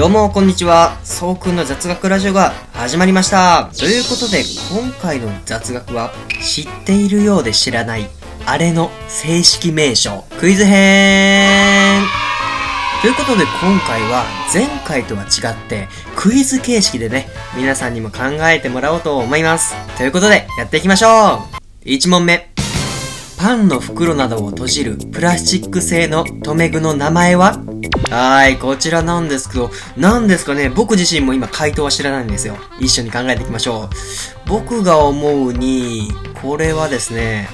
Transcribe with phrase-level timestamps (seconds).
[0.00, 0.96] どうも、こんにちは。
[1.04, 3.68] そうくんの雑学ラジオが始まりました。
[3.78, 6.10] ということで、今回の雑学は、
[6.42, 8.08] 知っているようで知らない、
[8.46, 12.00] あれの正式名称、クイズ編
[13.02, 15.86] ということで、今回は前回とは違って、
[16.16, 19.74] クイズ形式でね、皆さんにも考えてもらおうと思います。
[19.98, 21.46] ということで、やっていきましょ
[21.84, 22.48] う !1 問目。
[23.36, 27.58] パンの袋などを閉じるプラスチック製の留め具の名前は？
[28.10, 32.56] はい、こちらなんですけど、何ですかね僕自身も今回答は知らないんですよ。
[32.80, 33.88] 一緒に考えていきましょう。
[34.48, 36.10] 僕が思うに、
[36.42, 37.48] これはですね、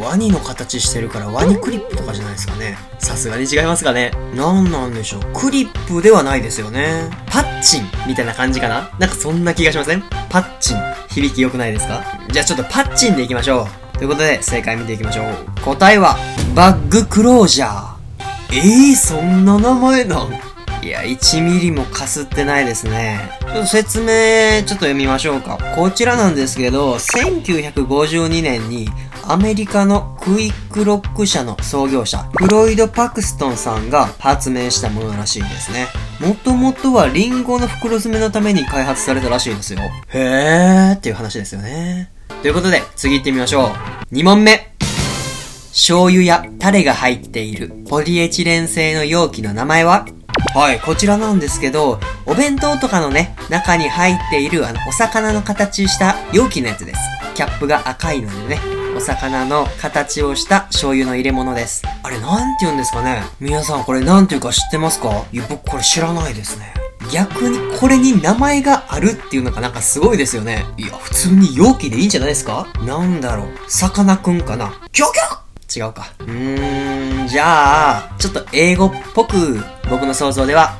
[0.00, 2.76] ワニの形してるからワニクリップとかじゃないですかね。
[2.98, 4.12] さすがに違いますかね。
[4.34, 5.20] なんなんでしょう。
[5.34, 7.08] クリップではないですよね。
[7.26, 10.02] パッチンみたいな感じかななんかそんな気がしません？
[10.28, 10.78] パッチン。
[11.08, 12.04] 響き良くないですか？
[12.30, 13.98] じゃあちょっとパッチンでいきましょう。
[13.98, 15.60] ということで、正解見ていきましょう。
[15.62, 16.16] 答えは、
[16.54, 18.01] バッグクロージャー。
[18.54, 20.30] えー、そんな名前なん？
[20.84, 23.30] いや、1ミリもかすってないですね。
[23.40, 24.10] ちょっと説明、ちょ
[24.62, 25.56] っと読みましょうか。
[25.76, 28.90] こちらなんですけど、1952年に、
[29.24, 35.86] アメリカのクイックロック社の創業者、フロイド・パクストンさんが発明したものらしいんですね。
[36.20, 39.80] もともとはリンゴの袋詰めのために開発されたらしいですよ。
[40.08, 42.10] へーっていう話ですよね。
[42.42, 43.72] ということで、次行ってみましょ
[44.10, 44.14] う。
[44.14, 44.71] 2問目。
[45.72, 50.06] 醤油やタレが入っているポリエチレン製の容器の名前は？
[50.54, 57.00] はい、こちらなんですけど、お弁当とかのね、中に入っているあの、お魚の形した容器のやつです。
[57.34, 58.60] キャップが赤いのでね、
[58.94, 61.82] お魚の形をした醤油の入れ物です。
[62.02, 63.22] あれ、なんて言うんですかね？
[63.40, 65.24] 皆さんこれなんていうか知ってますか？
[65.32, 66.74] いや、僕これ知らないですね。
[67.10, 70.66] 逆にこれに名前があるっていうのがなんかすごいですよね。
[70.76, 72.66] いや、普通に容器でいいんじゃないですか？
[72.84, 73.48] なんだろう。
[73.68, 74.70] さかなクンかな？
[74.92, 75.42] キョキョ
[75.78, 76.12] 違うか。
[76.20, 80.78] うーん、じゃあ、ちょっと英語っぽく、僕の想像では、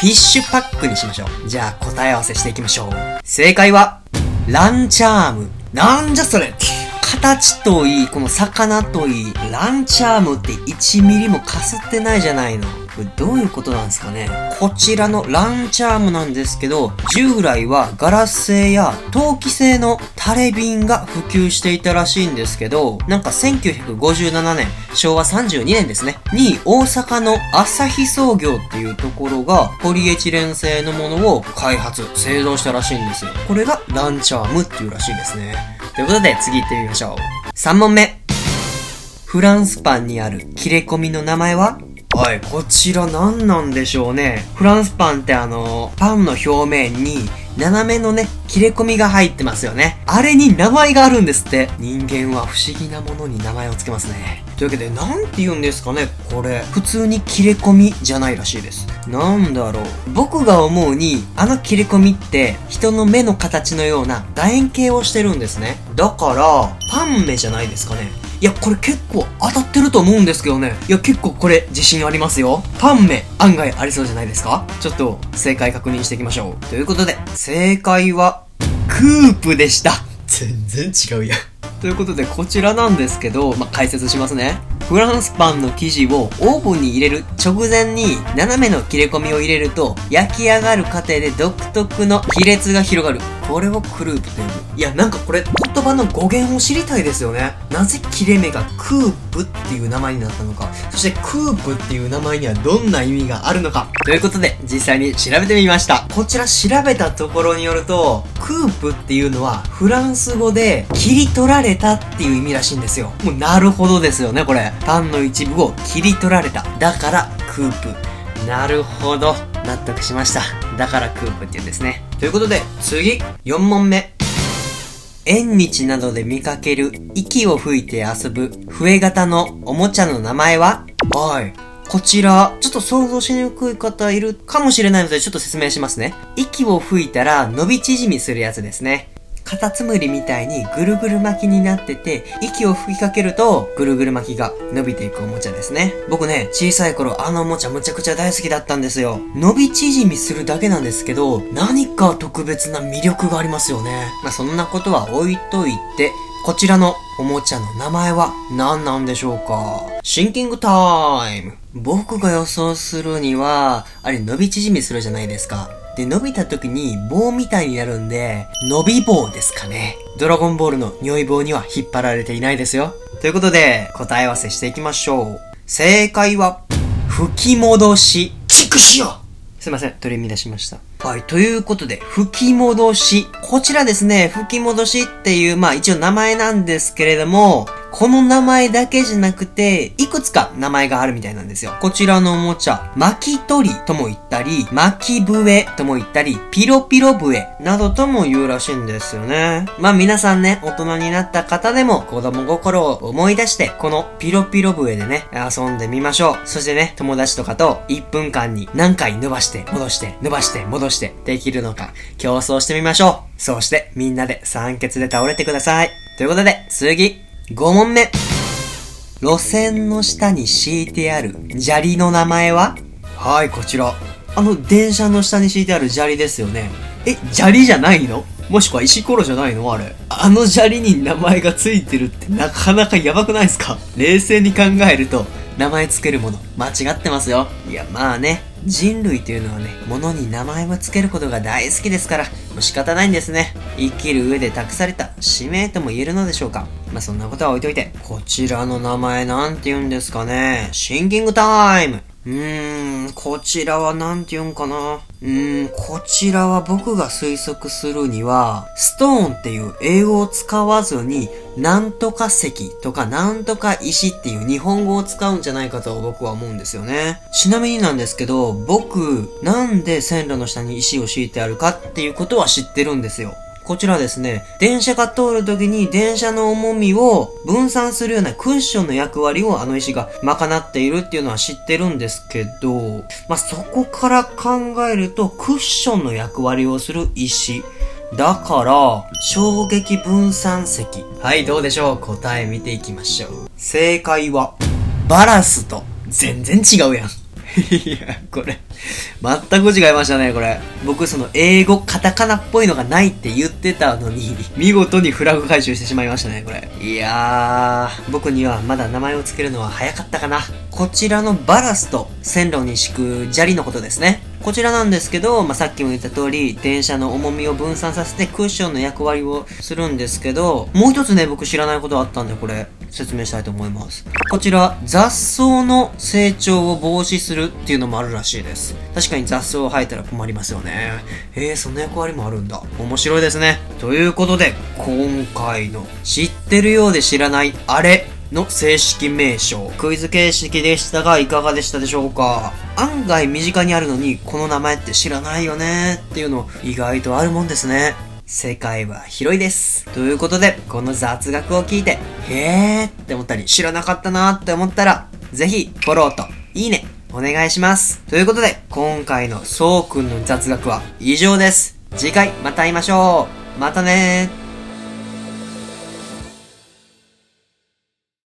[0.00, 1.48] フィッシュパックにしましょう。
[1.48, 2.90] じゃあ、答え合わせしていきましょう。
[3.24, 4.00] 正解は、
[4.48, 5.48] ランチャーム。
[5.72, 6.54] なんじゃそれ
[7.00, 12.66] 形といい、この魚といい、ランチャームって1ミリもかすってないじゃないの。
[12.94, 14.28] これどういうことなんですかね？
[14.60, 33.30] こちらのランチャームなんですけど、従来はガラス製や陶器製のタレ瓶が普及していたらしいんですけど、なんか1957年、昭和32年ですね、に大阪の朝日創業っていうところがポリエチレン製のものを開発、製造したらしいんですよ。
[33.48, 35.54] これがランチャームっていうらしいですね。
[35.94, 37.48] ということで次行ってみましょう。
[37.54, 38.20] 3問目。
[39.24, 41.78] フランスパンにある切れ込みの名前は？
[42.14, 44.44] はい、こちら何なんでしょうね。
[44.54, 50.02] フランスパンってあの、パンの表面に斜めのね、切れ込みが入ってますよね。
[50.06, 51.70] あれに名前があるんですって。
[51.78, 54.44] 人間は不思議なものに名前を付けますね。
[54.58, 56.62] というわけで、なんて言うんですかね、これ。
[56.70, 58.86] 普通に切れ込みじゃないらしいです。
[59.08, 59.84] なんだろう。
[60.12, 65.78] 僕が思うに、あの切れ込みって、人の目の形のような楕円形をしてるんですね。
[65.96, 68.21] だから、パン目じゃないですかね。
[68.42, 70.74] いや、これ結構当たってると思うんですけどね。
[70.88, 72.64] いや、結構これ自信ありますよ。
[72.80, 74.66] パン目案外ありそうじゃないですか？
[74.80, 76.66] ちょっと正解確認していきましょう。
[76.66, 78.42] ということで、正解は、
[78.88, 79.92] クープでした。
[80.26, 81.38] 全然違うやん。
[81.80, 84.58] ということで、こちらなんですけど、まあ、解説しますね。
[84.88, 93.20] フランスパンの生地をオーブンに入れる直前に斜めの切れ込みを入れると焼き上がる過程で独特の亀裂が広がる。
[93.48, 94.48] これをクループという。
[94.76, 97.54] いや、なんかこれ言葉の語源を知りたいですよね。
[97.70, 100.68] なぜ切れ目がクープっていう名前になったのか。
[100.90, 103.88] そしてクープっていう名前にはどんな意味があるのか。
[104.04, 106.06] ということで、実際に調べてみました。
[106.14, 113.12] こちら調べたところによると、クープっていうのはフランス語で切り取られたっていう意味らしいんですよ。
[113.24, 114.72] もうなるほどですよね、これ。
[114.84, 116.64] パンの一部を切り取られた。
[116.78, 118.46] だから、クープ。
[118.46, 119.34] なるほど。
[119.64, 120.42] 納得しました。
[120.76, 122.04] だからクープって言うんですね。
[122.18, 124.11] ということで、次、4問目。
[125.24, 130.84] 縁日などで見かける息を吹いて遊ぶ笛型のおもちゃの名前は？
[131.14, 131.52] はい。
[131.88, 136.14] こちら、ちょっと想像しにくい方いるかもしれないのでちょっと説明しますね。
[136.36, 139.11] 息を吹いたら伸び縮みするやつですね。
[139.44, 145.92] カタツムリみたいにぐるぐる巻きになってて、息を吹きかけるとぐるぐる巻きが伸びていくおもちゃですね。
[146.08, 149.20] 僕ね、小さい頃あのおもちゃむちゃくちゃ大好きだったんですよ。
[149.34, 154.06] 伸び縮みするだけなんですけど、何か特別な魅力がありますよね。
[154.22, 156.12] まあ、そんなことは置いといて、
[156.44, 159.86] こちらのおもちゃの名前は何なんでしょうか？
[160.02, 165.70] シンキングタイム僕が予想するには、あれ伸び縮みするじゃないですか。
[165.96, 169.96] で、伸びた時に棒みたいになるんで、伸び棒ですかね。
[170.18, 172.94] ドラゴンボールの匂い棒には引っ張られていないですよ。
[173.20, 175.40] ということで、答え合わせしていきましょう。
[175.66, 176.60] 正解は、
[177.08, 178.32] 吹き戻し。
[178.48, 179.18] チクシよ
[179.60, 180.78] すいません、取り乱しました。
[181.06, 183.28] はい、ということで、吹き戻し。
[183.42, 191.76] こちらですね、吹き戻しっていう、まあ一応名前なんですけれども、この名前だけじゃなくて、いくつか名前があるみたいなんですよ。
[191.80, 199.66] こちらのおもちゃ、巻き取りとも言ったり、巻き笛とも言ったり、ピロピロ笛などとも言うらしいんですよね。
[199.78, 206.48] まあ皆さんね、大人になった方でも子供心を思い出して、このピロピロ笛でね、遊んでみましょう。
[206.48, 213.40] そしてね、友達とかと1分間に何回伸ばして戻して伸ばして戻してできるのか競争してみましょう。
[213.40, 215.90] そうしてみんなで酸欠で倒れてください。
[216.16, 218.10] ということで、次5問目。
[219.20, 222.76] 路線の下に敷いてある砂利の名前は？
[223.16, 223.92] はい、こちら。
[224.34, 226.70] あの、電車の下に敷いてある砂利ですよね。
[227.06, 228.24] え、砂利じゃないの？
[228.48, 229.70] もしくは石ころじゃないの？
[229.70, 229.94] あれ。
[230.08, 233.76] あの砂利に名前が付いてるってなかなかやばくないですか？
[233.98, 235.26] 冷静に考えると、
[235.58, 237.48] 名前つけるもの、間違ってますよ。
[237.68, 243.54] いや、まあね、人類というのはね、物に名前を付けることが大好きですから、もう仕方ないんですね。
[243.76, 246.66] 生きる上で託された使命とも言えるのでしょうか。
[246.92, 250.68] まあ、そんなことは置いといて、こちらの名前なんて言うんですかね。
[250.72, 255.00] シンキングタイムうーん、こちらはなんて言うんかな。
[255.22, 267.20] うーん、こちらは僕が推測するには、ストーンっていう英語を使わずに、なんとか石とかなんとか石っていう日本語を使うんじゃないかと僕は思うんですよね。
[267.32, 273.34] ちなみになんですけど、僕、なんで線路の下に石を敷いてあるかっていうことは知ってるんですよ。
[273.64, 287.62] こちらですね、電車が通るときに電車の重みを分散するようなクッションの役割をあの石が賄っているっていうのは知ってるんですけど、まあ、そこから考えるとクッションの役割をする石。
[288.16, 290.84] だから、衝撃分散石。
[291.22, 291.96] はい、どうでしょう？
[291.98, 293.30] 答え見ていきましょう。
[293.56, 294.54] 正解は、
[295.08, 297.08] バラスと全然違うやん。
[297.70, 298.58] いや、これ、
[299.22, 300.58] 全く違いましたね、これ。
[300.86, 306.68] 僕、その、英語、カタカナっぽいのがないって言ってたのに、見事にフラグ回収してしまいましたね、これ。
[306.80, 310.40] いやー、僕にはまだ名前を付けるのは早かったかな。
[310.70, 314.22] こちらのバラスト、線路に敷く砂利のことですね。
[314.42, 324.04] こちらなんですけど、まあ、さっきも言った通り、電車の重みを分散させてクッションの役割をするんですけど、もう一つね、僕知らないことあったんで、これ、説明したいと思います。
[324.30, 328.74] こちら、雑草の成長を防止するっていうのもあるらしいです。
[328.94, 331.02] 確かに雑草を生えたら困りますよね。
[331.34, 332.62] えー、そんな役割もあるんだ。
[332.78, 333.58] 面白いですね。
[333.80, 339.70] ということで、今回の知ってるようで知らないあれの正式名称。
[339.78, 342.52] クイズ形式でしたが、いかがでしたでしょうか？
[342.76, 347.94] 案外身近にあるのに、この名前って知らないよねっていうの意外とあるもんですね。
[348.32, 349.84] 世界は広いです。
[349.92, 351.98] ということで、この雑学を聞いて、
[352.30, 356.24] へーって思ったり、知らなかったなって思ったら、ぜひ、フォローと、
[356.54, 358.00] いいね、お願いします。
[358.08, 361.78] ということで、今回のそうくんの雑学は以上です。
[361.94, 363.60] 次回また会いましょう。
[363.60, 364.41] またねー。